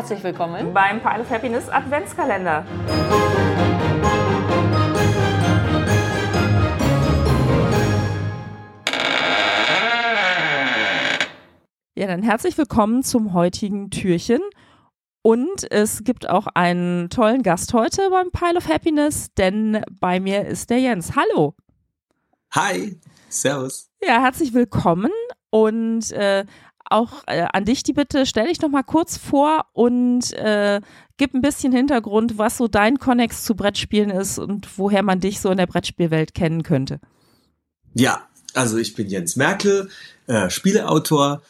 [0.00, 2.64] Herzlich willkommen beim Pile of Happiness Adventskalender.
[11.94, 14.40] Ja, dann herzlich willkommen zum heutigen Türchen.
[15.20, 20.46] Und es gibt auch einen tollen Gast heute beim Pile of Happiness, denn bei mir
[20.46, 21.12] ist der Jens.
[21.14, 21.54] Hallo.
[22.52, 22.98] Hi,
[23.28, 23.90] Servus.
[24.02, 25.12] Ja, herzlich willkommen
[25.50, 26.46] und äh,
[26.84, 30.80] auch äh, an dich die Bitte, stell dich noch mal kurz vor und äh,
[31.16, 35.40] gib ein bisschen Hintergrund, was so dein Connex zu Brettspielen ist und woher man dich
[35.40, 37.00] so in der Brettspielwelt kennen könnte.
[37.94, 39.88] Ja, also ich bin Jens Merkel,
[40.26, 41.42] äh, Spieleautor,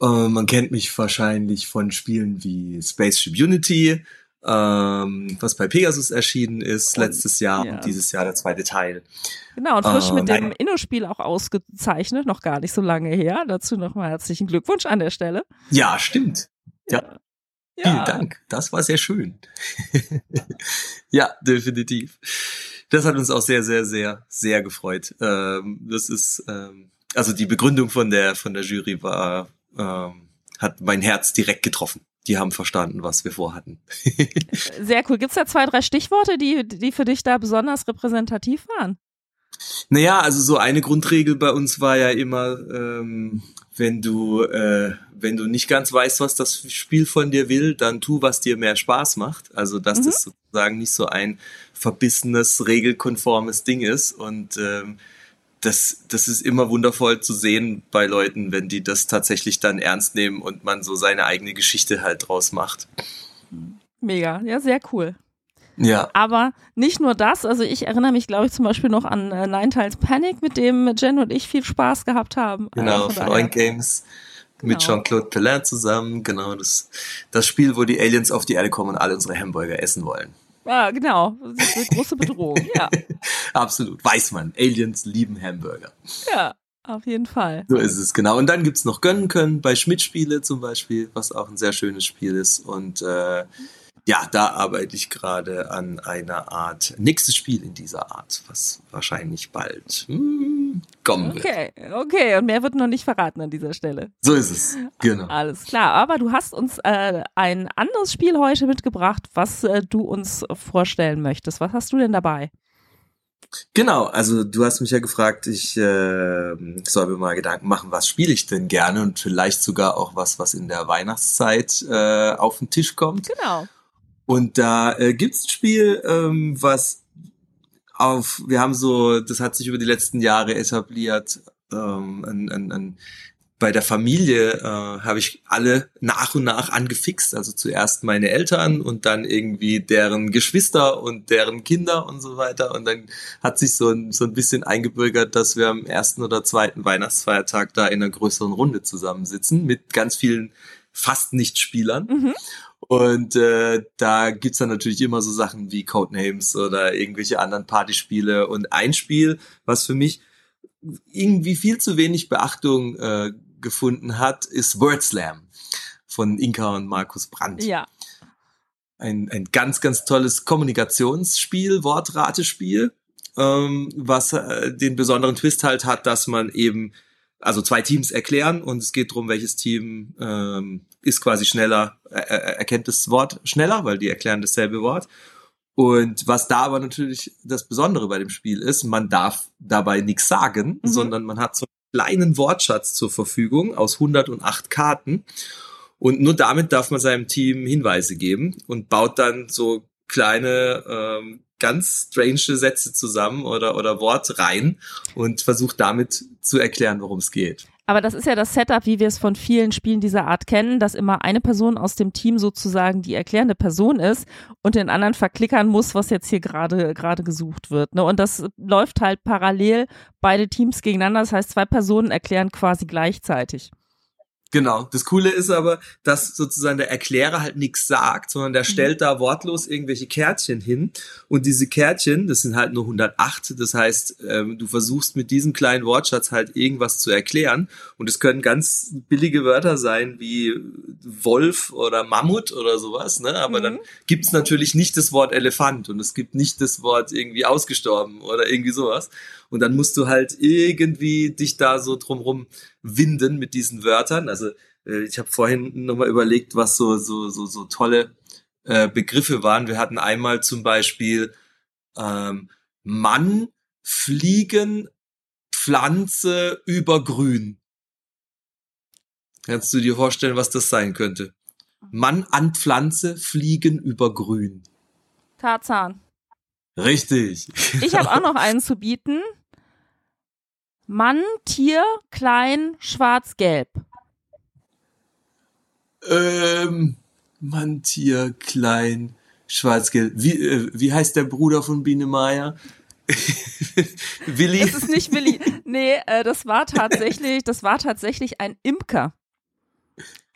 [0.00, 4.04] äh, man kennt mich wahrscheinlich von Spielen wie Spaceship Unity,
[4.44, 7.72] ähm, was bei Pegasus erschienen ist und, letztes Jahr ja.
[7.72, 9.02] und dieses Jahr der zweite Teil.
[9.54, 13.44] Genau, und frisch äh, mit dem Inno-Spiel auch ausgezeichnet, noch gar nicht so lange her.
[13.46, 15.42] Dazu nochmal herzlichen Glückwunsch an der Stelle.
[15.70, 16.48] Ja, stimmt.
[16.88, 17.20] Ja.
[17.76, 17.92] ja.
[17.92, 18.40] Vielen Dank.
[18.48, 19.38] Das war sehr schön.
[21.10, 22.18] ja, definitiv.
[22.88, 25.14] Das hat uns auch sehr, sehr, sehr, sehr gefreut.
[25.20, 29.48] Ähm, das ist, ähm, also die Begründung von der, von der Jury war
[29.78, 32.02] ähm, hat mein Herz direkt getroffen.
[32.30, 33.80] Die haben verstanden, was wir vorhatten.
[34.80, 35.18] Sehr cool.
[35.18, 38.98] Gibt es da zwei, drei Stichworte, die, die für dich da besonders repräsentativ waren?
[39.88, 43.42] Naja, also so eine Grundregel bei uns war ja immer, ähm,
[43.74, 48.00] wenn du, äh, wenn du nicht ganz weißt, was das Spiel von dir will, dann
[48.00, 49.52] tu, was dir mehr Spaß macht.
[49.56, 50.04] Also dass mhm.
[50.04, 51.40] das sozusagen nicht so ein
[51.72, 54.12] verbissenes, regelkonformes Ding ist.
[54.12, 54.98] Und ähm,
[55.60, 60.14] das, das ist immer wundervoll zu sehen bei Leuten, wenn die das tatsächlich dann ernst
[60.14, 62.88] nehmen und man so seine eigene Geschichte halt draus macht.
[64.00, 65.14] Mega, ja, sehr cool.
[65.76, 66.10] Ja.
[66.12, 69.46] Aber nicht nur das, also ich erinnere mich, glaube ich, zum Beispiel noch an äh,
[69.46, 72.68] Nine Tiles Panic, mit dem Jen und ich viel Spaß gehabt haben.
[72.72, 74.04] Genau, also von, Oink Games
[74.58, 74.72] genau.
[74.72, 76.22] mit Jean-Claude Pellin zusammen.
[76.22, 76.90] Genau, das,
[77.30, 80.34] das Spiel, wo die Aliens auf die Erde kommen und alle unsere Hamburger essen wollen.
[80.64, 81.36] Ja, genau.
[81.42, 82.88] Das ist eine große Bedrohung, ja.
[83.52, 84.04] Absolut.
[84.04, 84.52] Weiß man.
[84.58, 85.92] Aliens lieben Hamburger.
[86.30, 87.64] Ja, auf jeden Fall.
[87.68, 88.36] So ist es, genau.
[88.38, 92.04] Und dann gibt's noch Gönnen können bei Schmidt-Spiele zum Beispiel, was auch ein sehr schönes
[92.04, 92.60] Spiel ist.
[92.60, 93.44] Und äh,
[94.06, 99.52] ja, da arbeite ich gerade an einer Art nächstes Spiel in dieser Art, was wahrscheinlich
[99.52, 100.49] bald hm,
[101.10, 101.44] kommen wird.
[101.44, 104.10] Okay, okay, und mehr wird noch nicht verraten an dieser Stelle.
[104.20, 105.26] So ist es, genau.
[105.26, 110.02] Alles klar, aber du hast uns äh, ein anderes Spiel heute mitgebracht, was äh, du
[110.02, 111.60] uns vorstellen möchtest.
[111.60, 112.50] Was hast du denn dabei?
[113.74, 116.54] Genau, also du hast mich ja gefragt, ich äh,
[116.86, 120.38] soll mir mal Gedanken machen, was spiele ich denn gerne und vielleicht sogar auch was,
[120.38, 123.28] was in der Weihnachtszeit äh, auf den Tisch kommt.
[123.28, 123.66] Genau.
[124.26, 126.99] Und da äh, gibt's ein Spiel, ähm, was
[128.00, 131.40] auf, wir haben so, das hat sich über die letzten Jahre etabliert,
[131.72, 132.98] ähm, ein, ein, ein,
[133.58, 137.34] bei der Familie äh, habe ich alle nach und nach angefixt.
[137.34, 142.74] Also zuerst meine Eltern und dann irgendwie deren Geschwister und deren Kinder und so weiter.
[142.74, 143.04] Und dann
[143.42, 147.74] hat sich so ein, so ein bisschen eingebürgert, dass wir am ersten oder zweiten Weihnachtsfeiertag
[147.74, 150.52] da in einer größeren Runde zusammensitzen mit ganz vielen
[150.90, 152.06] fast Nicht-Spielern.
[152.06, 152.34] Mhm.
[152.80, 158.48] Und äh, da gibt's dann natürlich immer so Sachen wie Codenames oder irgendwelche anderen Partyspiele.
[158.48, 160.20] Und ein Spiel, was für mich
[161.12, 165.42] irgendwie viel zu wenig Beachtung äh, gefunden hat, ist Word Slam
[166.06, 167.62] von Inka und Markus Brandt.
[167.62, 167.86] Ja.
[168.98, 172.92] Ein, ein ganz, ganz tolles Kommunikationsspiel, Wortratespiel,
[173.36, 176.92] ähm, was äh, den besonderen Twist halt hat, dass man eben
[177.38, 182.20] also zwei Teams erklären und es geht darum, welches Team ähm, ist quasi schneller, äh,
[182.20, 185.08] erkennt das Wort schneller, weil die erklären dasselbe Wort.
[185.74, 190.28] Und was da aber natürlich das Besondere bei dem Spiel ist, man darf dabei nichts
[190.28, 190.88] sagen, mhm.
[190.88, 195.24] sondern man hat so einen kleinen Wortschatz zur Verfügung aus 108 Karten.
[195.98, 201.44] Und nur damit darf man seinem Team Hinweise geben und baut dann so kleine ähm,
[201.58, 204.80] ganz strange Sätze zusammen oder, oder Wortreihen
[205.14, 207.68] und versucht damit zu erklären, worum es geht.
[207.90, 210.78] Aber das ist ja das Setup, wie wir es von vielen Spielen dieser Art kennen,
[210.78, 214.28] dass immer eine Person aus dem Team sozusagen die erklärende Person ist
[214.62, 217.92] und den anderen verklickern muss, was jetzt hier gerade gerade gesucht wird.
[217.96, 218.04] Ne?
[218.04, 219.86] Und das läuft halt parallel
[220.20, 221.18] beide Teams gegeneinander.
[221.18, 223.72] Das heißt, zwei Personen erklären quasi gleichzeitig.
[224.52, 224.88] Genau.
[224.90, 228.66] Das Coole ist aber, dass sozusagen der Erklärer halt nichts sagt, sondern der mhm.
[228.66, 230.90] stellt da wortlos irgendwelche Kärtchen hin.
[231.28, 233.54] Und diese Kärtchen, das sind halt nur 108.
[233.58, 237.68] Das heißt, ähm, du versuchst mit diesem kleinen Wortschatz halt irgendwas zu erklären.
[237.96, 240.54] Und es können ganz billige Wörter sein wie
[241.04, 243.20] Wolf oder Mammut oder sowas.
[243.20, 243.36] Ne?
[243.36, 243.62] Aber mhm.
[243.62, 248.20] dann gibt's natürlich nicht das Wort Elefant und es gibt nicht das Wort irgendwie ausgestorben
[248.22, 249.10] oder irgendwie sowas.
[249.48, 252.46] Und dann musst du halt irgendwie dich da so drumrum
[252.82, 254.28] winden mit diesen Wörtern.
[254.28, 254.50] Also
[254.86, 258.14] äh, ich habe vorhin nochmal überlegt, was so, so, so, so tolle
[258.64, 259.66] äh, Begriffe waren.
[259.66, 261.32] Wir hatten einmal zum Beispiel
[261.96, 262.50] ähm,
[262.82, 263.48] Mann,
[263.82, 264.88] Fliegen,
[265.52, 267.58] Pflanze über Grün.
[269.42, 271.34] Kannst du dir vorstellen, was das sein könnte?
[271.90, 274.62] Mann an Pflanze, Fliegen über Grün.
[275.38, 276.00] Tarzan.
[276.76, 277.48] Richtig.
[277.82, 279.20] Ich habe auch noch einen zu bieten.
[280.92, 283.68] Mann, Tier, klein, schwarz, gelb.
[286.08, 286.96] Ähm,
[287.38, 289.14] Mann, Tier, klein,
[289.46, 290.14] schwarz-gelb.
[290.16, 292.56] Wie, äh, wie heißt der Bruder von Biene Meier?
[294.26, 294.58] Willi?
[294.58, 295.38] Das ist nicht Willi.
[295.64, 299.14] Nee, äh, das war tatsächlich, das war tatsächlich ein Imker.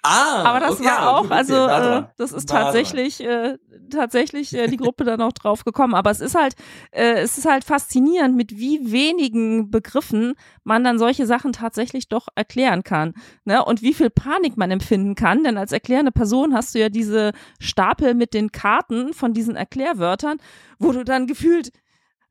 [0.07, 3.57] Ah, Aber das okay, war ja, auch, okay, also nah äh, das ist tatsächlich, äh,
[3.89, 5.95] tatsächlich äh, die Gruppe dann auch drauf gekommen.
[5.95, 6.57] Aber es ist halt,
[6.91, 12.29] äh, es ist halt faszinierend, mit wie wenigen Begriffen man dann solche Sachen tatsächlich doch
[12.35, 13.15] erklären kann.
[13.47, 13.65] Ne?
[13.65, 15.43] Und wie viel Panik man empfinden kann.
[15.43, 20.37] Denn als erklärende Person hast du ja diese Stapel mit den Karten von diesen Erklärwörtern,
[20.79, 21.71] wo du dann gefühlt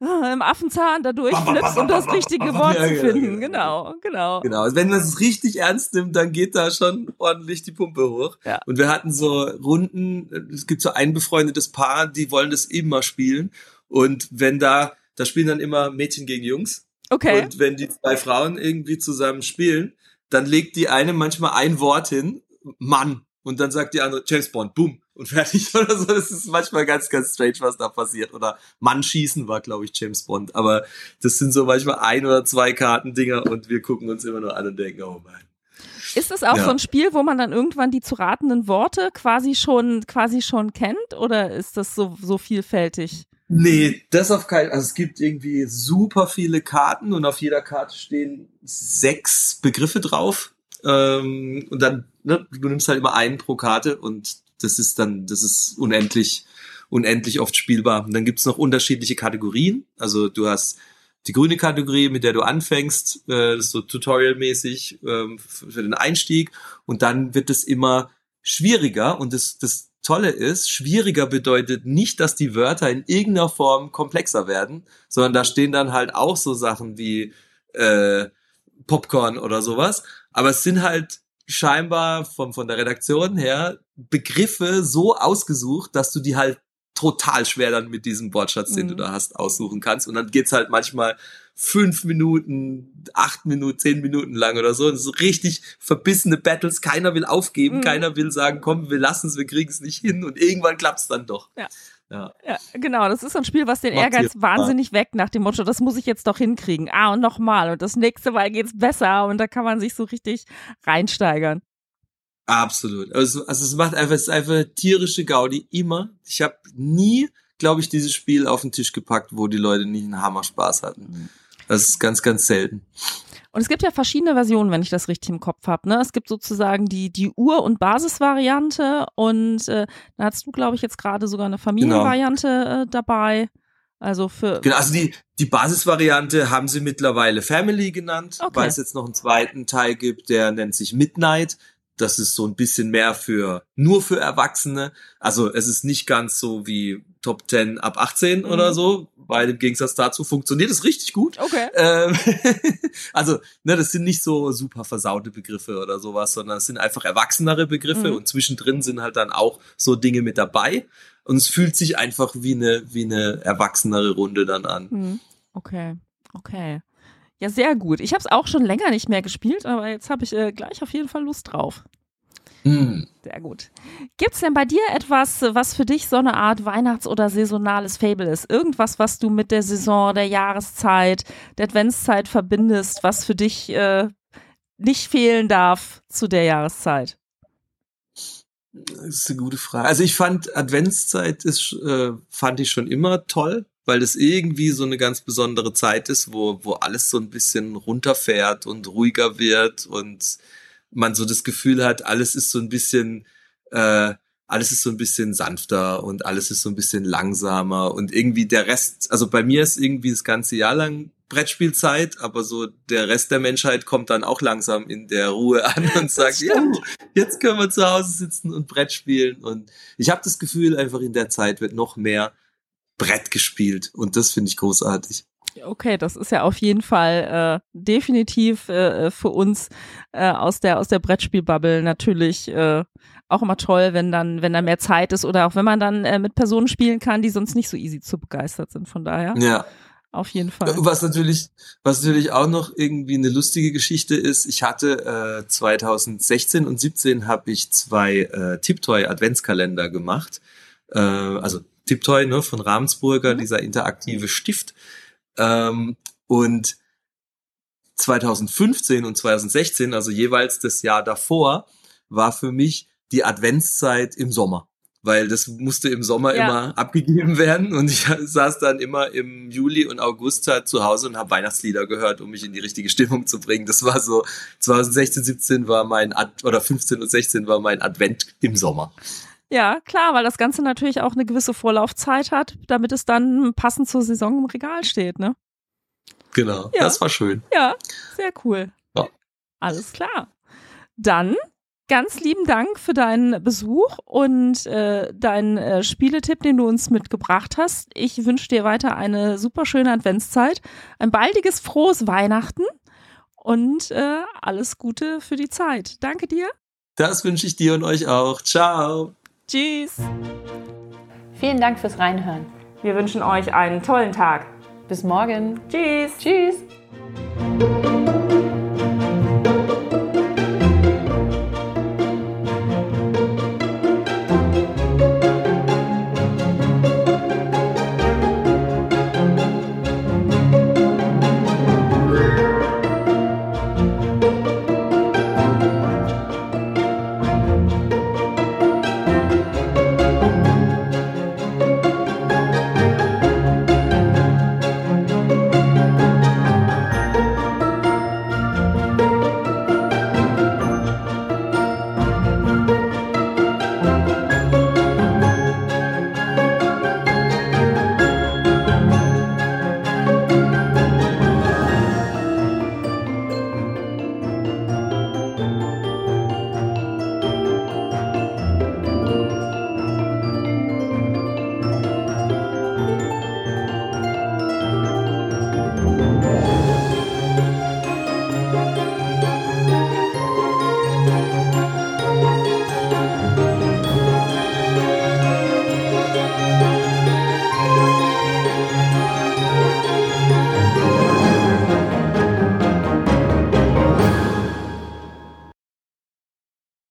[0.34, 3.40] im Affenzahn da durchflippst, um das richtige Wort Ja, zu finden.
[3.40, 3.84] genau.
[3.84, 4.42] Genau, genau.
[4.42, 8.10] Genau, also wenn man es richtig ernst nimmt, dann geht da schon ordentlich die Pumpe
[8.10, 8.38] hoch.
[8.46, 8.60] Ja.
[8.66, 13.04] Und wir hatten so Runden, es gibt so ein befreundetes Paar, die wollen das immer
[13.04, 13.52] spielen.
[13.88, 16.86] Und wenn da, da spielen dann immer Mädchen gegen Jungs.
[17.10, 17.44] Okay.
[17.44, 19.94] Und wenn die zwei Frauen irgendwie zusammen spielen,
[20.30, 22.42] dann legt die eine manchmal ein Wort hin,
[22.80, 23.22] Mann.
[23.44, 26.06] Und dann sagt die andere James Bond, boom, und fertig oder so.
[26.06, 28.34] Das ist manchmal ganz, ganz strange, was da passiert.
[28.34, 30.56] Oder Mann schießen war, glaube ich, James Bond.
[30.56, 30.86] Aber
[31.22, 34.68] das sind so manchmal ein oder zwei Kartendinger und wir gucken uns immer nur an
[34.68, 35.42] und denken, oh Mann.
[36.16, 36.66] Ist es auch Ja.
[36.66, 40.74] so ein Spiel, wo man dann irgendwann die zu ratenden Worte quasi schon, quasi schon
[40.74, 41.14] kennt?
[41.18, 43.24] Oder ist das so, so vielfältig?
[43.48, 47.96] Nee, das auf keinen Also es gibt irgendwie super viele Karten und auf jeder Karte
[47.96, 50.53] stehen sechs Begriffe drauf.
[50.86, 55.26] Ähm, und dann, ne, du nimmst halt immer einen pro Karte und das ist dann,
[55.28, 56.46] das ist unendlich,
[56.90, 58.06] unendlich oft spielbar.
[58.06, 59.86] Und dann gibt's noch unterschiedliche Kategorien.
[59.98, 60.78] Also du hast
[61.28, 66.52] die grüne Kategorie, mit der du anfängst, äh, so tutorialmäßig ähm, für den Einstieg.
[66.86, 69.20] Und dann wird es immer schwieriger.
[69.20, 74.48] Und das, das Tolle ist, schwieriger bedeutet nicht, dass die Wörter in irgendeiner Form komplexer
[74.48, 77.34] werden, sondern da stehen dann halt auch so Sachen wie
[77.74, 78.28] äh,
[78.88, 80.04] Popcorn oder sowas.
[80.32, 86.20] Aber es sind halt scheinbar von, von der Redaktion her Begriffe so ausgesucht, dass du
[86.20, 86.60] die halt
[86.96, 88.90] total schwer dann mit diesem Wortschatz, den Mhm.
[88.90, 90.08] du da hast, aussuchen kannst.
[90.08, 91.18] Und dann geht's halt manchmal
[91.56, 94.88] fünf Minuten, acht Minuten, zehn Minuten lang oder so.
[94.88, 96.82] Und so richtig verbissene Battles.
[96.82, 97.82] Keiner will aufgeben, Mhm.
[97.82, 100.24] keiner will sagen, komm, wir lassen es, wir kriegen es nicht hin.
[100.24, 101.50] Und irgendwann klappt's dann doch.
[101.58, 101.68] Ja.
[102.14, 102.32] Ja.
[102.46, 103.10] Ja, genau.
[103.10, 105.80] Das ist so ein Spiel, was den Macht Ehrgeiz wahnsinnig weckt nach dem Motto, das
[105.80, 106.90] muss ich jetzt doch hinkriegen.
[106.92, 107.72] Ah, und nochmal.
[107.72, 109.26] Und das nächste Mal geht's besser.
[109.26, 110.46] Und da kann man sich so richtig
[110.86, 111.64] reinsteigern.
[112.46, 113.14] Absolut.
[113.14, 116.10] Also, also es macht einfach, es ist einfach tierische Gaudi immer.
[116.26, 120.04] Ich habe nie, glaube ich, dieses Spiel auf den Tisch gepackt, wo die Leute nicht
[120.04, 121.30] einen Hammer Spaß hatten.
[121.68, 122.86] Das ist ganz, ganz selten.
[123.54, 125.88] Und es gibt ja verschiedene Versionen, wenn ich das richtig im Kopf habe.
[125.88, 126.02] Ne?
[126.02, 129.86] Es gibt sozusagen die, die Ur- und Basisvariante und äh,
[130.18, 132.48] da hast du, glaube ich, jetzt gerade sogar eine Familienvariante
[132.88, 133.50] äh, dabei.
[134.00, 138.56] Also für Genau, also die, die Basisvariante haben sie mittlerweile Family genannt, Okay.
[138.56, 141.58] weil es jetzt noch einen zweiten Teil gibt, der nennt sich Midnight.
[141.96, 144.94] Das ist so ein bisschen mehr für, nur für Erwachsene.
[145.20, 148.46] Also es ist nicht ganz so wie Top 10 ab 18 Mhm.
[148.46, 151.40] oder so, weil im Gegensatz dazu funktioniert es richtig gut.
[151.40, 151.70] Okay.
[151.74, 152.16] Ähm,
[153.14, 157.06] also, ne, das sind nicht so super versaute Begriffe oder sowas, sondern es sind einfach
[157.06, 158.18] erwachsenere Begriffe Mhm.
[158.18, 160.86] und zwischendrin sind halt dann auch so Dinge mit dabei.
[161.24, 164.90] Und es fühlt sich einfach wie eine, wie eine erwachsenere Runde dann an.
[164.90, 165.20] Hm,
[165.54, 165.96] Okay,
[166.34, 166.82] okay.
[167.40, 168.00] Ja, sehr gut.
[168.00, 170.82] Ich habe es auch schon länger nicht mehr gespielt, aber jetzt habe ich äh, gleich
[170.82, 171.84] auf jeden Fall Lust drauf.
[172.64, 173.08] Hm.
[173.24, 173.72] Sehr gut.
[174.18, 178.30] Gibt's denn bei dir etwas, was für dich so eine Art Weihnachts- oder saisonales Fable
[178.30, 178.50] ist?
[178.50, 181.24] Irgendwas, was du mit der Saison, der Jahreszeit,
[181.58, 184.08] der Adventszeit verbindest, was für dich äh,
[184.78, 187.18] nicht fehlen darf zu der Jahreszeit?
[188.74, 189.88] Das ist eine gute Frage.
[189.88, 194.84] Also ich fand Adventszeit ist, äh, fand ich schon immer toll, weil es irgendwie so
[194.84, 199.86] eine ganz besondere Zeit ist, wo, wo alles so ein bisschen runterfährt und ruhiger wird
[199.86, 200.38] und
[200.94, 203.26] man so das Gefühl hat, alles ist so ein bisschen,
[203.72, 204.14] äh,
[204.48, 208.46] alles ist so ein bisschen sanfter und alles ist so ein bisschen langsamer und irgendwie
[208.46, 213.08] der Rest, also bei mir ist irgendwie das ganze Jahr lang Brettspielzeit, aber so der
[213.08, 216.64] Rest der Menschheit kommt dann auch langsam in der Ruhe an und sagt, ja,
[217.16, 219.44] jetzt können wir zu Hause sitzen und Brett spielen.
[219.44, 222.34] Und ich habe das Gefühl, einfach in der Zeit wird noch mehr
[222.98, 223.92] Brett gespielt.
[223.94, 225.26] Und das finde ich großartig.
[225.64, 229.70] Okay, das ist ja auf jeden Fall äh, definitiv äh, für uns
[230.12, 232.84] äh, aus der aus der Brettspielbubble natürlich äh,
[233.30, 236.06] auch immer toll, wenn dann wenn da mehr Zeit ist oder auch wenn man dann
[236.06, 238.88] äh, mit Personen spielen kann, die sonst nicht so easy zu begeistert sind.
[238.88, 239.34] Von daher.
[239.38, 239.66] Ja.
[240.14, 240.72] Auf jeden Fall.
[240.78, 241.50] Was natürlich,
[241.82, 247.26] was natürlich auch noch irgendwie eine lustige Geschichte ist, ich hatte äh, 2016 und 17
[247.26, 250.40] habe ich zwei äh, Tiptoy Adventskalender gemacht.
[250.92, 253.40] Äh, also Tiptoy ne, von Ravensburger, mhm.
[253.40, 254.76] dieser interaktive Stift.
[255.38, 255.98] Ähm,
[256.28, 256.78] und
[257.96, 261.68] 2015 und 2016, also jeweils das Jahr davor,
[262.10, 264.68] war für mich die Adventszeit im Sommer.
[265.06, 266.46] Weil das musste im Sommer ja.
[266.46, 271.08] immer abgegeben werden und ich saß dann immer im Juli und August halt zu Hause
[271.10, 273.66] und habe Weihnachtslieder gehört, um mich in die richtige Stimmung zu bringen.
[273.66, 274.24] Das war so
[274.60, 278.94] 2016, 17 war mein Ad oder 15 und 16 war mein Advent im Sommer.
[279.54, 283.88] Ja, klar, weil das Ganze natürlich auch eine gewisse Vorlaufzeit hat, damit es dann passend
[283.88, 285.36] zur Saison im Regal steht, ne?
[286.34, 286.82] Genau, ja.
[286.82, 287.44] das war schön.
[287.54, 287.76] Ja,
[288.18, 288.72] sehr cool.
[288.98, 289.08] Ja.
[289.60, 290.34] Alles klar.
[290.98, 291.36] Dann
[291.88, 297.58] ganz lieben Dank für deinen Besuch und äh, deinen äh, Spieletipp, den du uns mitgebracht
[297.58, 297.92] hast.
[297.94, 300.62] Ich wünsche dir weiter eine super schöne Adventszeit,
[300.98, 302.64] ein baldiges, frohes Weihnachten
[303.36, 306.04] und äh, alles Gute für die Zeit.
[306.04, 306.50] Danke dir.
[306.96, 308.42] Das wünsche ich dir und euch auch.
[308.42, 309.14] Ciao.
[309.48, 309.98] Tschüss.
[311.34, 312.46] Vielen Dank fürs Reinhören.
[312.82, 314.46] Wir wünschen euch einen tollen Tag.
[314.88, 315.60] Bis morgen.
[315.70, 316.18] Tschüss.
[316.18, 316.64] Tschüss.